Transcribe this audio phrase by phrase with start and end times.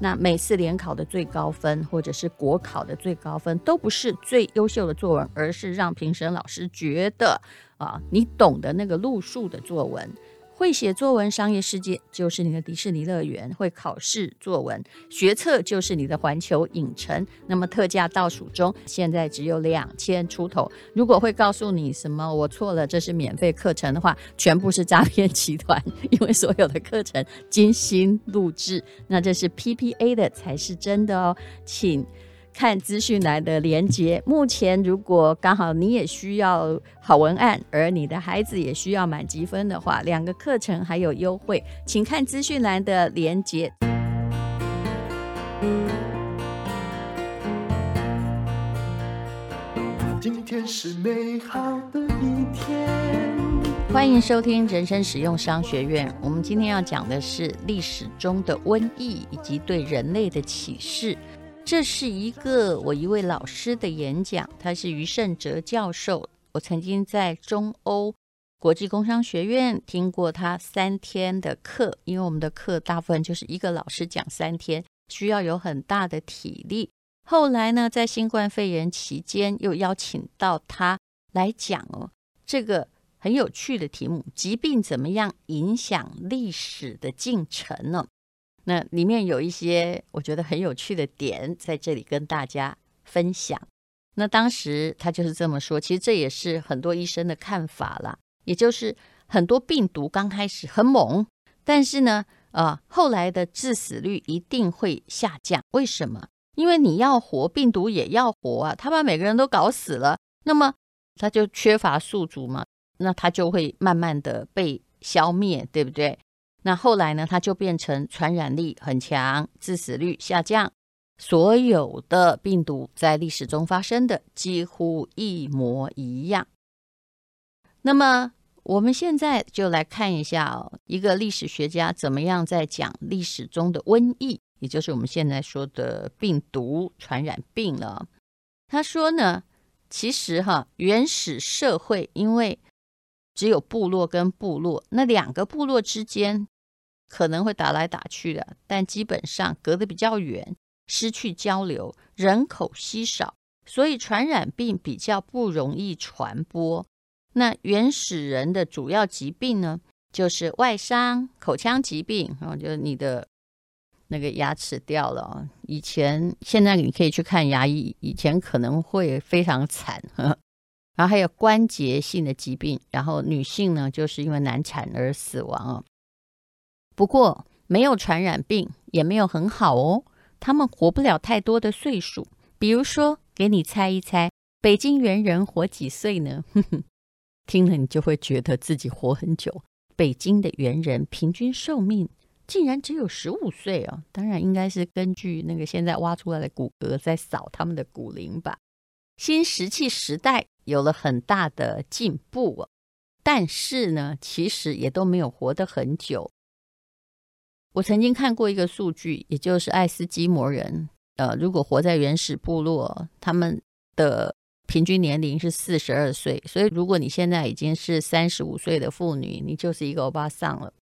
[0.00, 7.40] 那每次联考的最高分，或者是国考的最高分，都不是最优秀的作文，而是让评审老师觉得
[7.76, 10.10] 啊，你懂得那个路数的作文。
[10.60, 17.26] 会写作文，商业世界就是你的迪士尼乐园；会考试作文，学测就是你的环球影城。
[17.46, 20.70] 那么特价倒数中，现在只有两千出头。
[20.92, 32.04] 如果会告诉你什么我错了，这是免费课程的话，全部是诈骗集团，因为所有的课程精心录制，那这是 PPA 的才是真的哦，请。
[32.52, 34.22] 看资讯栏的连接。
[34.26, 43.72] 目前，如果刚好你也需要好文案，而你的孩子也需要满级分的话，两个课程还有优惠，请看资讯栏的连接。
[50.20, 52.88] 今天是美好的一天。
[53.92, 56.14] 欢迎收听人生实用商学院。
[56.20, 61.16] 我们今天要讲的是历史中的瘟疫以及对人类的启示。
[61.70, 66.28] 这是一个我一位老师的演讲，他是余胜哲教授。
[66.50, 68.12] 我曾经在中欧
[68.58, 76.90] 国际工商学院听过他三天的课，因为我们的课大部分就是一个老师讲三天，需要有很大的体力。
[77.22, 80.98] 后来呢，在新冠肺炎期间，又邀请到他
[81.30, 82.10] 来讲哦，
[82.44, 88.08] 这个很有趣的题目：疾病怎么样影响历史的进程呢？
[88.64, 93.60] 那里面有一些我觉得很有趣的点，在这里跟大家分享。
[94.16, 98.94] 那当时他就是这么说，其实这也是很多医生的看法啦，也就是
[99.26, 101.26] 很多病毒刚开始很猛，
[101.64, 105.62] 但是呢，呃，后来的致死率一定会下降。
[105.70, 106.28] 为什么？
[106.56, 110.74] 因为你要活，病毒也要活啊，他把每个人都搞死了，那么
[111.14, 112.64] 他就缺乏宿主嘛，
[112.98, 116.18] 那他就会慢慢的被消灭，对不对？
[116.62, 120.72] 那后来呢，它就变成传染力很强，致死率下降。
[121.18, 126.46] 所有的病毒在历史中发生的几乎一模一样。
[127.82, 128.32] 那么
[128.62, 138.06] 我们现在就来看一下，一个历史学家怎么样在讲历史中的瘟疫，也就是我们现在说的病毒传染病了。
[138.68, 139.42] 他说呢，
[139.90, 142.58] 其实哈，原始社会因为
[143.40, 146.46] 只有部落跟部落，那两个部落之间
[147.08, 150.54] 可能会打来打去的，但基本上隔得比较远，
[150.86, 153.32] 失去交流，人口稀少，
[153.64, 156.84] 所以传染病比较不容易传播。
[157.32, 159.80] 那原始人的主要疾病呢，
[160.12, 163.26] 就是外伤、口腔疾病然后，就是你的
[164.08, 165.48] 那个牙齿掉了。
[165.62, 170.04] 以前现在你可以去看牙医，以前可能会非常惨。
[170.96, 175.84] 然后还有关节性的疾病，然后女性呢，就是因为难产而死亡哦。
[176.94, 180.04] 不过没有传染病也没有很好哦，
[180.38, 182.26] 他们活不了太多的岁数。
[182.58, 186.44] 比如说，给你猜一猜，北京猿人活几岁呢？
[186.52, 186.84] 哼哼，
[187.46, 189.62] 听了你就会觉得自己活很久。
[189.96, 192.08] 北京的猿人平均寿命
[192.46, 198.58] 竟然只有十五岁哦，当然应该是根据那个现在挖出来的骨骼在扫他们的骨龄吧。
[199.16, 202.68] 新石器时代有了很大的进步，
[203.22, 206.30] 但是呢，其实也都没有活得很久。
[207.74, 213.62] 我曾经看过一个数据，也就是爱斯基摩人，呃，如果活在原始部落，他们
[213.94, 214.34] 的
[214.66, 216.42] 平均年龄是四十二岁。
[216.46, 220.74] 所以，如果你现在已经是三十五岁的妇女，你就是一个欧巴桑了。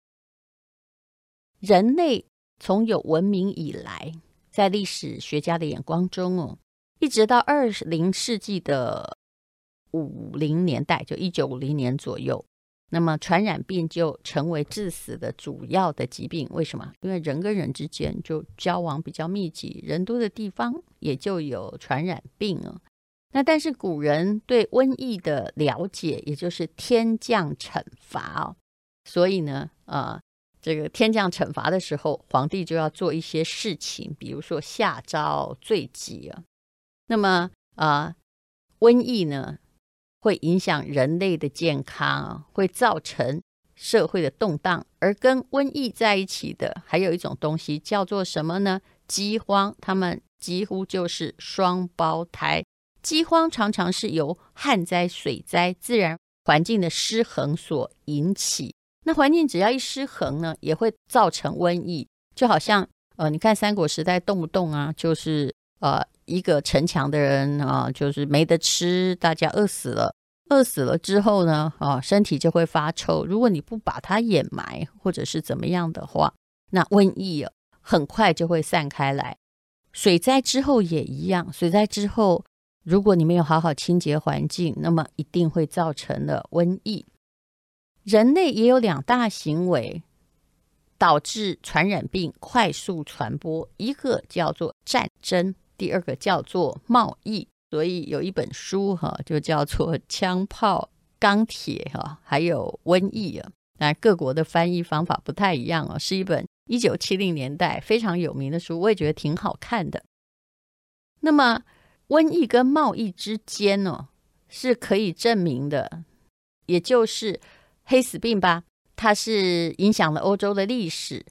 [1.60, 2.26] 人类
[2.60, 4.14] 从有文明以来，
[4.50, 6.58] 在历史学家的眼光中哦，
[7.00, 9.17] 一直到二零世纪的
[9.98, 12.44] 五零年代，就一九五零年左右，
[12.92, 16.48] 那么传染病就成为致死的主要的疾病。
[16.52, 16.94] 为什么？
[17.02, 22.80] 因为人跟人之间就交往比较密集，人多的地方也就有传染病啊。
[23.34, 28.56] 那但是古人对瘟疫的了解，也就是天降惩罚哦，
[29.04, 30.20] 所以呢，呃，
[30.62, 36.44] 这个天降惩罚的时候，皇帝就要做一些事情，比如说下诏罪己啊。
[37.08, 38.16] 那么啊，
[38.80, 39.60] 瘟疫呢，
[40.28, 43.42] 会影响人类的健康，会造成
[43.76, 48.82] 社会的动荡，而跟瘟疫在一起的，还有一种东西叫做什么呢？
[49.08, 52.62] 饥荒，他们几乎就是双胞胎。
[53.02, 58.76] 饥荒常常是由旱灾、水灾、自然环境的失衡所引起。
[59.06, 62.06] 那环境只要一失衡呢，也会造成瘟疫。
[62.36, 62.86] 就好像
[63.16, 70.14] 呃，你看三国时代动不动啊，就是呃一个城墙的人啊，就是没得吃，大家饿死了。
[70.50, 73.26] 饿死了之后呢，啊，身体就会发臭。
[73.26, 76.34] 如果你不把它掩埋或者是怎么样的话，
[76.72, 77.46] 那瘟疫
[77.82, 79.38] 很快就会散开来。
[79.92, 82.46] 水灾之后也一样，水灾之后。
[82.84, 87.06] 如果你没有好好清洁环境，那么一定会造成了瘟疫。
[88.06, 90.02] 人类也有两大行为
[90.98, 97.50] 导致传染病快速传播，一个叫做战争，第二个叫做贸易。
[97.70, 103.50] 所以有一本书哈，就叫做《枪炮、钢铁》哈，还有瘟疫啊。
[103.80, 110.04] 那各国的翻译方法不太一样哦，是一本一九七零年代非常有名的书，我也觉得挺好看的。
[111.22, 111.64] 那么。
[112.10, 114.08] 瘟疫跟贸易之间哦，
[114.48, 116.06] 是可以证明的，
[116.68, 117.42] 也就是
[117.84, 118.64] 黑死病吧。
[118.96, 121.26] 它是影响了欧洲的历史，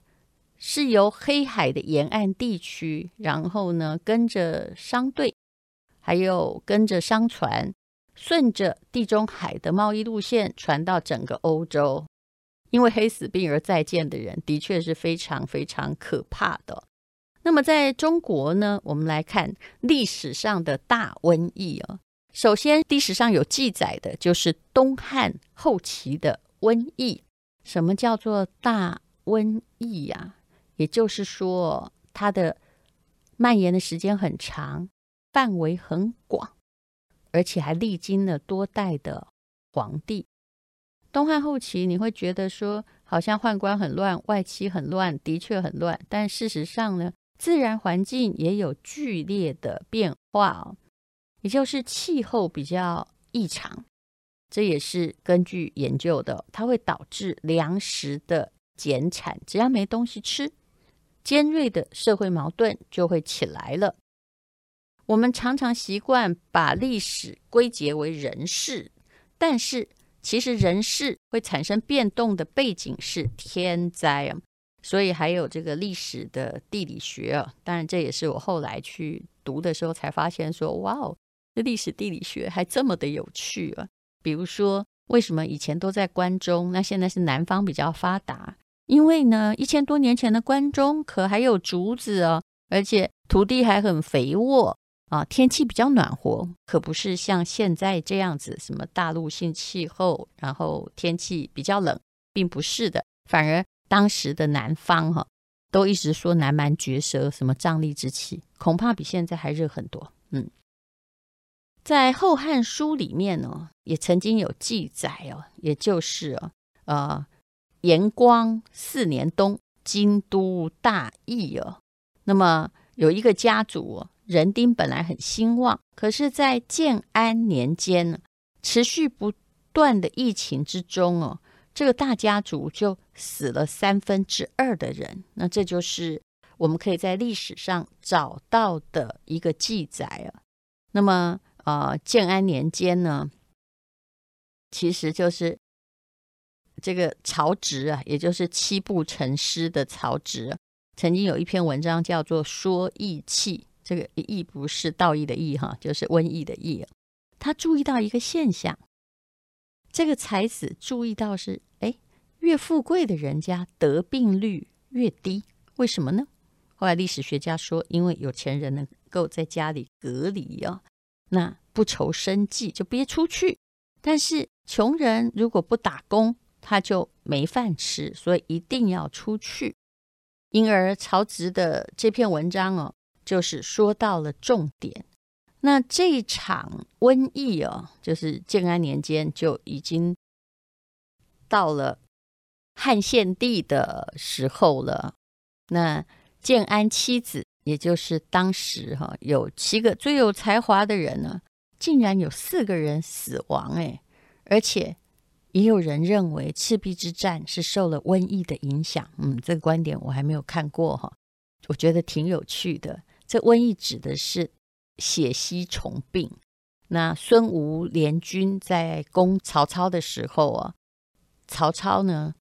[0.59, 5.35] 是由黑海的沿岸地区，然后呢，跟着商队，
[6.07, 7.75] 还有跟着商船，
[8.15, 12.07] 顺着地中海的贸易路线传到整个欧洲。
[12.71, 16.85] 因为黑死病而再见的人，的确是非常非常可怕的。
[17.43, 21.99] 那么在中国呢，我们来看历史上的大瘟疫啊。
[22.33, 27.25] 首先，历史上有记载的就是东汉后期的瘟疫。
[27.65, 30.37] 什么叫做大瘟疫呀？
[30.77, 32.57] 也就是说，它的
[33.37, 34.89] 蔓延的时间很长，
[35.37, 36.57] 范围很广，
[37.31, 39.29] 而且还历经了多代的
[39.71, 40.25] 皇帝。
[41.13, 46.01] 东汉后期，你会觉得说，好像宦官很乱，外戚很乱，的确很乱。
[46.09, 47.13] 但事实上呢？
[47.37, 50.75] 自然环境也有剧烈的变化哦，
[51.43, 53.85] 也就是气候比较异常，
[54.49, 59.39] 这也是根据研究的，它会导致粮食的减产。
[59.47, 60.51] 只要没东西吃，
[61.23, 63.97] 尖锐的社会矛盾就会起来了。
[65.07, 68.91] 我们常常习惯把历史归结为人事，
[69.39, 69.89] 但是
[70.21, 74.37] 其实人事会产生变动的背景是天灾啊。
[74.83, 81.17] 所以还有这个历史的地理学啊，当然这也是我后来去读的时候才发现说，哇哦，
[81.55, 83.89] 这历史地理学还这么的有趣啊！
[84.23, 88.57] 比如说，为什么以前都在关中，那现在是南方比较发达？
[88.87, 94.79] 因为呢，一千多年前的关中可还有竹子哦，而且土地还很肥沃
[95.11, 101.99] 啊，天气比较暖和，可不是像现在这样子，什么大陆性气候，然后天气比较冷，
[102.33, 103.65] 并不是的，反而。
[103.89, 105.25] 当时的南方哈，
[105.71, 110.13] 都一直说南蛮绝舌，什么瘴疠之气，恐怕比现在还热很多。
[110.31, 110.51] 嗯，
[111.85, 116.51] 在《后汉书》里面呢，也曾经有记载哦，也就是哦，
[116.87, 117.27] 呃，
[117.83, 121.79] 延光四年冬，京都大疫哦。
[122.25, 128.19] 那么有一个家族，人丁本来很兴旺，可是，在建安年间呢，
[128.63, 129.33] 持续不
[129.73, 131.41] 断的疫情之中哦。
[131.73, 136.21] 这个大家族就死了三分之二的人，那这就是
[136.57, 140.43] 我们可以在历史上找到的一个记载啊。
[140.93, 143.31] 那么，呃，建安年间呢，
[144.71, 145.59] 其实就是
[146.83, 150.57] 这个曹植啊，也就是七步成诗的曹植，
[150.97, 156.85] 曾经有一篇文章叫做《说义气》，这个“疫”不是道义的“疫”哈，就是瘟疫的“疫”。
[157.39, 158.77] 他注意到一个现象。
[159.93, 161.95] 这个才子注意到是，哎，
[162.41, 165.45] 越富贵的人家得病率越低，
[165.77, 166.27] 为什么呢？
[166.75, 170.81] 后来历史学家说，因为有钱人能够在家里隔离哦，
[171.31, 173.57] 那不愁生计就别出去。
[174.01, 179.77] 但是穷人如果不打工，他就没饭吃，所以一定要出去。
[180.51, 182.95] 因而曹植的这篇文章哦，
[183.27, 185.05] 就是说到了重点。
[185.61, 190.17] 那这一场瘟疫哦，就是建安年间就已经
[191.49, 191.99] 到了
[192.77, 195.15] 汉献帝的时候了。
[195.69, 196.05] 那
[196.41, 201.43] 建安七子，也就是当时哈有七个最有才华的人呢，
[201.81, 204.01] 竟然有四个人死亡哎，
[204.45, 204.97] 而且
[205.51, 209.11] 也有人认为赤壁之战是受了瘟疫的影响。
[209.17, 211.13] 嗯，这个观点我还没有看过哈，
[211.67, 213.03] 我觉得挺有趣的。
[213.27, 214.53] 这瘟疫指的是。
[214.99, 216.39] 血吸虫病。
[216.89, 220.75] 那孙吴联军在攻曹操的时候啊，
[221.47, 222.35] 曹操呢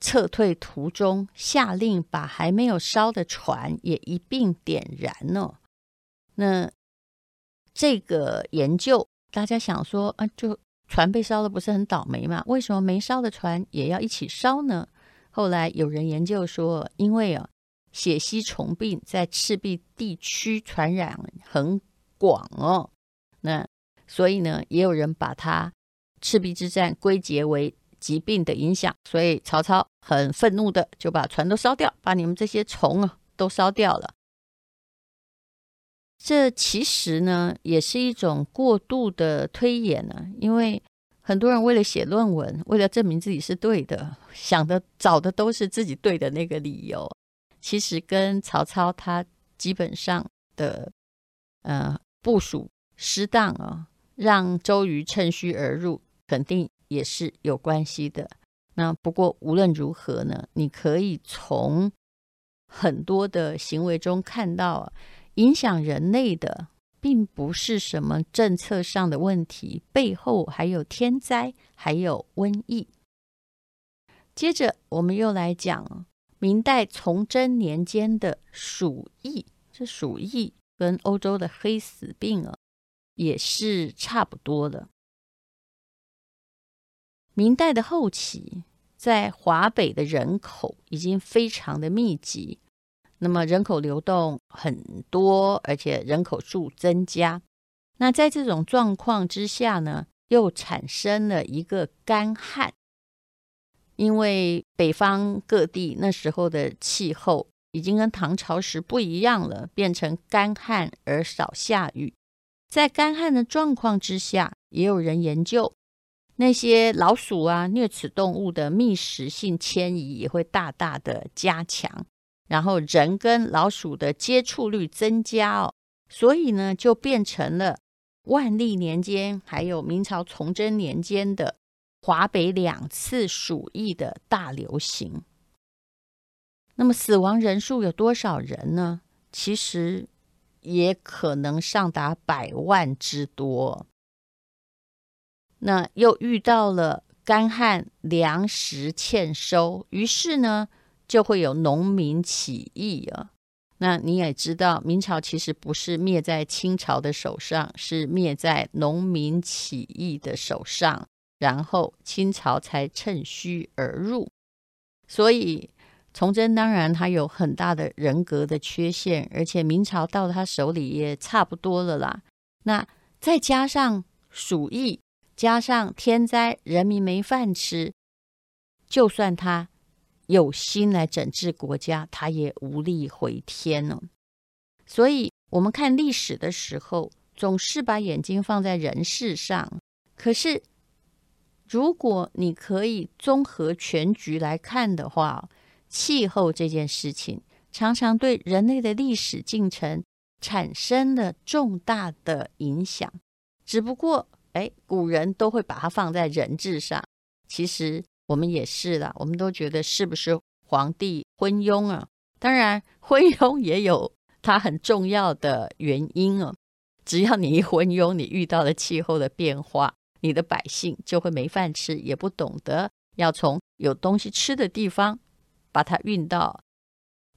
[0.00, 5.60] 撤退途中，下令把还没有烧的船也一并点燃了。
[6.34, 6.72] 那
[7.72, 12.42] 这个研究，大家想说啊，就船被烧了，不是很倒霉吗？
[12.46, 14.88] 为什么没烧的船也要一起烧呢？
[15.30, 17.48] 后来有人研究说，因为啊，
[17.92, 21.80] 血吸虫病在赤壁地区传染很
[22.18, 22.90] 广哦，
[23.40, 23.66] 那
[24.06, 25.72] 所以呢，也有人把它
[26.20, 34.14] 赤壁之战归结为疾病的影响，所以曹操很愤怒的就把船都烧掉，把你们这些虫啊都烧掉了。
[36.18, 40.82] 这其实呢，也是一种过度的推演呢，因为
[41.22, 47.10] 很多人为了写论文，为了证明自己是对的，想的找的都是自己对的那个理由，
[47.60, 49.24] 其实跟曹操他
[49.56, 50.24] 基本上
[50.56, 50.92] 的
[51.62, 51.98] 呃。
[52.22, 58.28] 部署失当啊，让周瑜趁虚而入，肯定也是有关系的。
[58.74, 61.90] 那不过无论如何呢，你可以从
[62.68, 64.92] 很多的行为中看到，
[65.36, 66.68] 影响人类的
[67.00, 72.86] 并不是什么政策上的问题，背后还有天灾，还有瘟疫。
[74.34, 76.04] 接着我们又来讲
[76.40, 80.52] 明代崇祯年间的鼠疫，这鼠疫。
[80.76, 82.56] 跟欧洲的黑死病啊，
[83.14, 84.88] 也是差不多的。
[87.34, 88.64] 明代的后期，
[88.96, 92.60] 在华北的人口已经非常的密集，
[93.18, 97.42] 那么人口流动很多，而且人口数增加。
[97.98, 102.72] 那在这种状况之下呢，又产生了一个干旱，
[104.00, 107.46] 因为北方各地那时候的气候。
[107.72, 112.12] 已经跟唐朝时不一样了，变成干旱而少下雨。
[112.68, 115.72] 在干旱的状况之下，也有人研究
[116.34, 122.04] 那些老鼠啊、啮齿动物的觅食性迁移也会大大的加强，
[122.48, 125.72] 然后人跟老鼠的接触率增加哦，
[126.08, 127.78] 所以呢，就变成了
[128.24, 131.54] 万历年间还有明朝崇祯年间的
[132.02, 135.22] 华北两次鼠疫的大流行。
[136.76, 139.02] 那么死亡人数有多少人呢？
[139.30, 140.08] 其实
[140.62, 143.86] 也可能上达百万之多。
[145.58, 150.68] 那又遇到了干旱，粮食欠收，于是呢
[151.06, 153.30] 就会有农民起义啊。
[153.76, 161.09] 那你也知道，明朝其实不是灭在清朝的手上，是灭在农民起义的手上，
[161.40, 164.28] 然后清朝才趁虚而入，
[165.08, 165.68] 所以。
[166.12, 172.22] 崇祯当然他有很大的人格的缺陷，而且明朝到他手里也差不多了啦。
[172.64, 172.84] 那
[173.20, 174.98] 再加上鼠疫，
[175.36, 177.92] 加上天灾，人民没饭吃，
[178.88, 179.68] 就算他
[180.26, 184.02] 有心来整治国家，他也无力回天了。
[184.84, 189.80] 所以，我们看历史的时候，总是把眼睛放在人事上。
[190.16, 190.60] 可是，
[191.70, 195.48] 如果你可以综合全局来看的话，
[195.88, 200.02] 气候这件事情常常对人类的历史进程
[200.40, 203.08] 产生了重大的影响，
[203.64, 207.00] 只不过，哎，古人都会把它放在人治上。
[207.46, 210.36] 其实我们也是啦，我们都觉得是不是
[210.66, 212.08] 皇帝昏庸啊？
[212.40, 214.12] 当然，昏庸也有
[214.42, 216.52] 它很重要的原因啊。
[217.04, 225.18] 只要你一昏庸，你遇到了气候的变化，你的百姓就会没饭吃，也不懂得要从有东西吃的地方。
[225.72, 226.64] 把它运到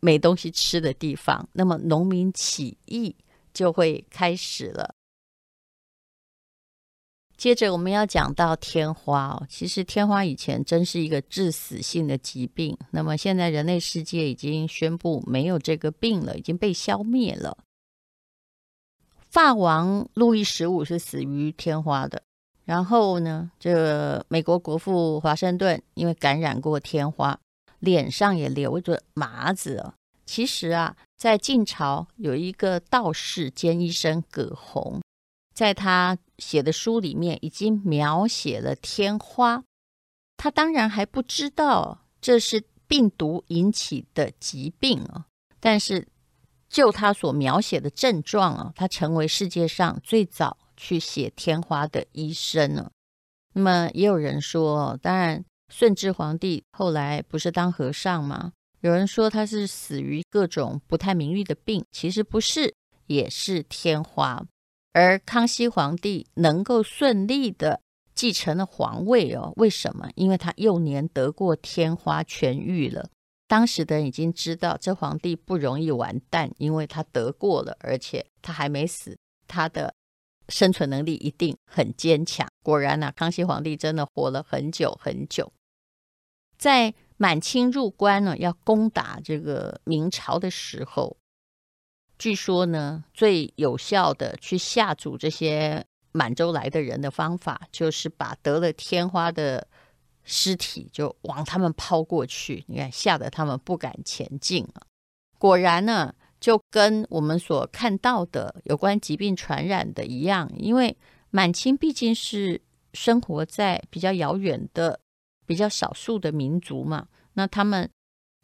[0.01, 3.15] 没东西吃的地方，那么农民起义
[3.53, 4.95] 就会开始了。
[7.37, 17.55] 接着我们要讲到天花哦，其实天花以前真是一个致死性的疾病，那么现在人类世界已经宣布没有这个病了，已经被消灭了。
[19.29, 22.23] 法王路易十五是死于天花的，
[22.65, 27.39] 然后呢，这美国国父华盛顿因为感染过天花。
[27.79, 29.91] 脸上也留着麻子，
[30.25, 35.01] 其实啊，在晋朝有一个道士兼医生葛洪，
[35.53, 39.65] 在他写的书里面已经描写了天花。
[40.37, 45.25] 他当然还不知道这是病毒引起的疾病啊，
[45.59, 46.07] 但是
[46.69, 52.91] 就他所描写的症状啊，他成为世界上最早去写天花的医生呢。
[53.53, 58.51] 那么也有人说，当然顺治皇帝后来不是当和尚吗？
[58.81, 62.75] 有人说他是死于各种不太名誉的病，其实不是，
[63.07, 64.45] 也是天花。
[64.91, 67.79] 而康熙皇帝能够顺利的
[68.13, 70.09] 继承了皇位哦，为什么？
[70.15, 73.09] 因为他幼年得过天花痊愈了。
[73.47, 79.93] 当时的人已经知道这皇帝不容易完蛋，因为他得过了，而且他还没死，他的
[80.49, 82.47] 生存能力一定很坚强。
[82.61, 85.51] 果然呐、啊，康熙皇帝真的活了很久很久，
[86.57, 86.93] 在。
[87.15, 91.15] 满清入关呢，要攻打这个明朝的时候，
[92.17, 99.65] 据说呢，最有效的去吓阻这些满洲来的人的方法，就是把得了天花的
[100.23, 104.81] 尸体就往他们抛过去，你看，吓得他们不敢前进啊。
[105.37, 110.97] 果然呢，就跟我们所看到的有关疾病传染的一样，因为
[111.29, 112.59] 满清毕竟是
[112.93, 114.99] 生活在比较遥远的。
[115.45, 117.89] 比较少数的民族嘛，那他们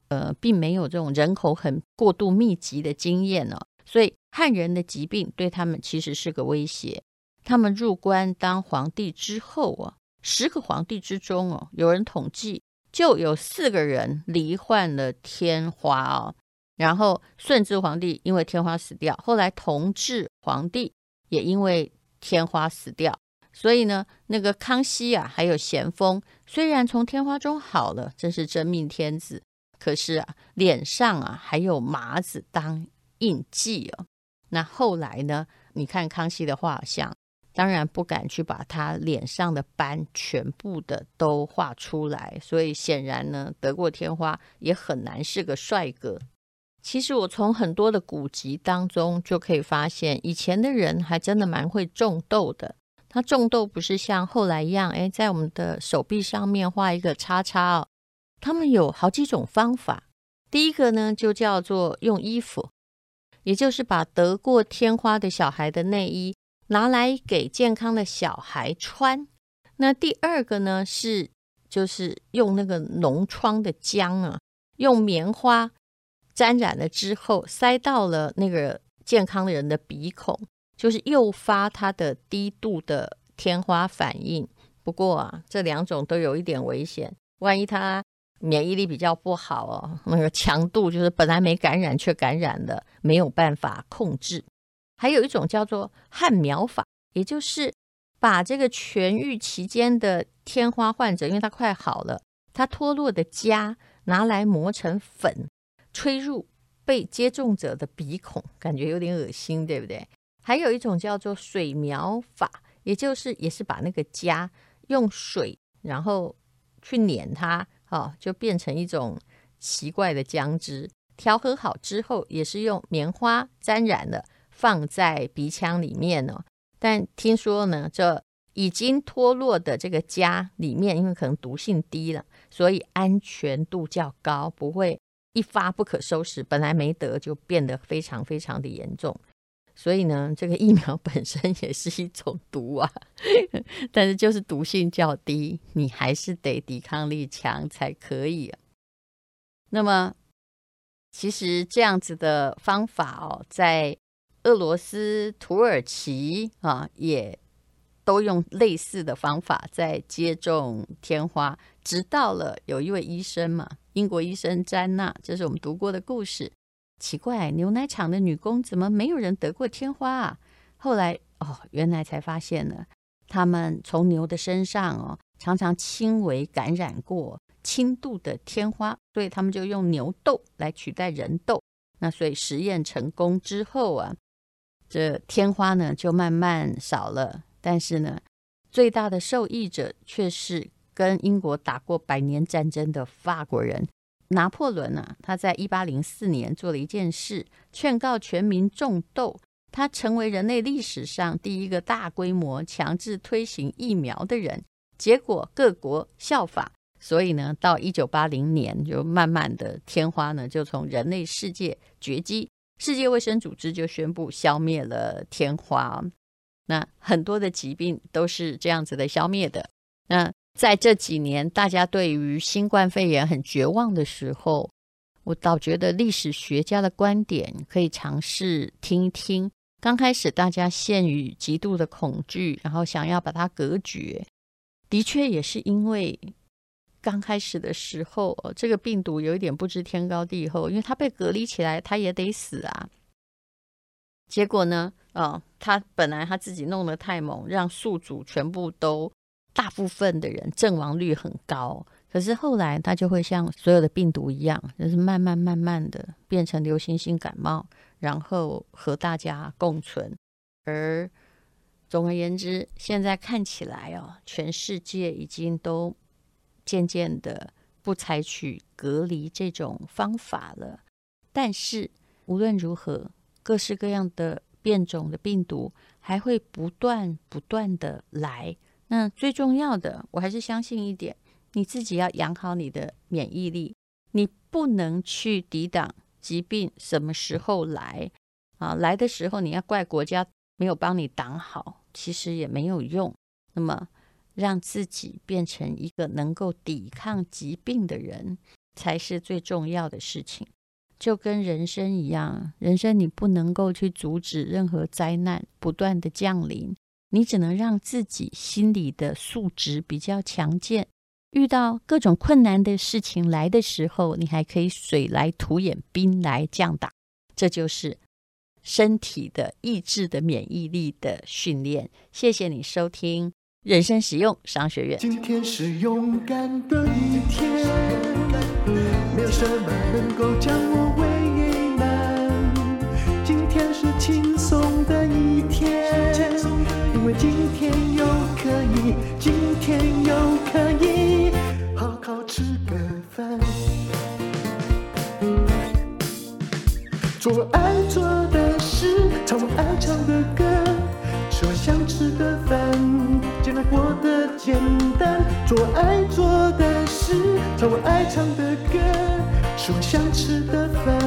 [0.10, 7.02] 呃并没有这种人口很过度密集的经验呢、哦，所以汉人的疾病对他们其实是个威胁。
[7.46, 16.36] 他们入关当皇帝之后啊，十个皇帝之中哦，有人统计就有四个人罹患了天花哦。
[16.80, 20.94] 然后顺治皇帝因为天花死掉，后来同治皇帝
[21.28, 23.20] 也因为天花死掉。
[23.52, 29.44] 所以呢，那个康熙啊，还有咸丰，虽然从天花中好了，真是真命天子，
[29.78, 34.06] 可是啊，脸上啊还有麻子当印记哦。
[34.48, 37.14] 那后来呢，你看康熙的画像，
[37.52, 46.18] 当然不敢去把他脸上的斑全部的都画出来，所以显然呢，得过天花也很难是个帅哥。
[46.82, 52.76] 其实我从很多的古籍当中就可以发现，以前的人还真的蛮会种豆的。
[53.08, 57.88] 他种豆不是像后来一样，哎，在我们的手臂上面画一个叉叉哦。
[58.40, 60.04] 他们有好几种方法。
[60.52, 62.70] 第一个呢，就叫做用衣服，
[63.44, 66.36] 也就是把得过天花的小孩的内衣
[66.68, 69.28] 拿来给健康的小孩穿。
[69.78, 71.30] 那第二个呢，是
[71.68, 74.40] 就是用那个脓疮的浆啊，
[74.78, 75.72] 用棉花
[76.40, 80.40] 沾染了之后，塞到了那个健康人的鼻孔。
[80.78, 84.48] 就是诱发他的低度的天花反应。
[84.82, 87.14] 不过啊，这两种都有一点危险。
[87.40, 88.02] 万一他
[88.40, 94.46] 免疫力比较不好哦，那个强度就是本来没感染却感染了，没有办法控制。
[94.96, 97.74] 还有一种叫做汗苗法，也就是
[98.18, 102.22] 把这个痊愈期间的天花患者，因为他快好了，
[102.54, 103.76] 他脱落的痂
[104.06, 105.50] 拿来磨成粉，
[105.94, 106.48] 吹入
[106.86, 110.08] 被接种者的鼻孔，感觉有点恶心，对不对？
[110.42, 112.50] 还有一种叫做水苗法，
[112.84, 114.50] 也就是也是把那个痂
[114.88, 116.36] 用水，然后
[116.82, 119.20] 去碾它，哦，就变成一种
[119.60, 120.90] 奇怪的浆汁。
[121.16, 126.44] 调和好之后，也是用棉花沾染了，放在鼻腔里面哦。
[126.80, 128.24] 但听说呢，这
[128.54, 134.98] 已经脱落的这个痂里面，因为可能毒性低了，所以安全度较高，不会
[135.34, 136.44] 一发不可收拾。
[136.44, 139.20] 本来没得，就变得非常非常的严重。
[139.76, 142.92] 所以呢，这个疫苗本身也是一种毒啊，
[143.94, 148.54] 但是就是毒性较低，你还是得抵抗力强才可以。
[149.70, 150.14] 那么，
[151.12, 153.96] 其实这样子的方法哦，在
[154.44, 157.40] 俄罗斯、土耳其啊，也
[158.04, 161.58] 都用类似的方法在接种天花。
[161.82, 166.50] 直到了有一位医生嘛，英国医生詹娜，这是我们读过的故事。
[167.00, 170.40] 奇怪，牛奶厂的女工怎么没有人得过天花啊？
[170.78, 172.86] 后来哦，原来才发现呢，
[173.28, 181.62] 他们从牛的身上哦，常常轻微感染过轻度的天花，所以他们就用牛痘来取代人痘。
[182.00, 184.16] 那所以实验成功之后啊，
[184.88, 187.44] 这天花呢就慢慢少了。
[187.60, 188.18] 但是呢，
[188.72, 193.88] 最大的受益者却是跟英国打过百年战争的法国人。
[194.32, 199.40] 拿破仑啊，他在一八零四年做了一件事，劝告全民种豆。
[199.72, 204.62] 他成为人类历史上第一个大规模强制推行疫苗的人。
[204.98, 216.04] 结果各国效法，所以呢，到一九八零年，就慢慢的天花呢就从人类世界绝迹，世界卫生组织就宣布消灭了天花。
[216.66, 219.70] 那很多的疾病都是这样子的消灭的。
[220.10, 224.70] 那在这几年，大家对于新冠肺炎很绝望的时候，
[225.24, 229.50] 我倒觉得历史学家的观点可以尝试听一听。
[229.80, 234.28] 刚开始大家陷于极度的恐惧，然后想要把它隔绝，
[234.90, 236.20] 的确也是因为。
[237.00, 242.90] 刚开始的时候，这个病毒有一点不知天高地厚，因为它被隔离起来，它也得死啊。
[244.28, 249.10] 结果呢，哦，他本来他自己弄得太猛，让宿主全部都
[249.60, 251.86] 大部分的人阵亡率很高。
[252.12, 257.66] 可是后来它就会像所有的病毒一样，就是慢慢慢慢的变成流行性感冒，
[258.00, 260.16] 然后和大家共存。
[260.64, 261.10] 而
[261.90, 265.96] 总而言之，现在看起来哦，全世界已经都。
[266.66, 270.82] 渐渐的不采取隔离这种方法了，
[271.34, 271.90] 但是
[272.28, 273.10] 无论如何，
[273.42, 278.56] 各式各样的变种的病毒还会不断不断的来。
[278.90, 281.16] 那最重要的，我还是相信一点，
[281.54, 283.76] 你自己要养好你的免疫力，
[284.12, 285.90] 你不能去抵挡
[286.22, 288.12] 疾病什么时候来
[288.60, 288.76] 啊？
[288.76, 293.14] 来的时候你要怪国家没有帮你挡好，其实也没有用。
[293.54, 293.88] 那么。
[294.36, 298.38] 让自己变成一个能够抵抗疾病的人，
[298.74, 300.48] 才是最重要的事情。
[300.98, 306.74] 就跟人生一样，人生你不能够去阻止任何灾难不断的降临，
[307.12, 310.88] 你只能让自己心理的素质比较强健。
[311.32, 316.92] 遇到各种困难的事情来的时候，你还可以水来土掩，兵来将挡。
[317.36, 317.98] 这就是
[318.62, 321.90] 身体的意志的免疫力的训练。
[322.12, 323.32] 谢谢你收听。
[323.64, 324.98] 人生实用商学院。
[325.00, 327.52] 今天是勇敢的一天，
[329.16, 331.04] 没有什么能够将我为
[331.76, 333.26] 难。
[333.26, 334.59] 今天是轻松
[339.70, 340.16] 天又
[340.52, 341.32] 可以
[341.76, 342.76] 好好吃个
[343.16, 343.40] 饭，
[347.20, 350.44] 做爱做的事，唱我爱唱的歌，
[351.30, 352.58] 吃我想吃的饭。
[353.44, 354.58] 尽量过得简
[354.98, 357.14] 单，做爱做的事，
[357.56, 358.80] 唱我爱唱的歌，
[359.56, 360.99] 吃我想吃的饭。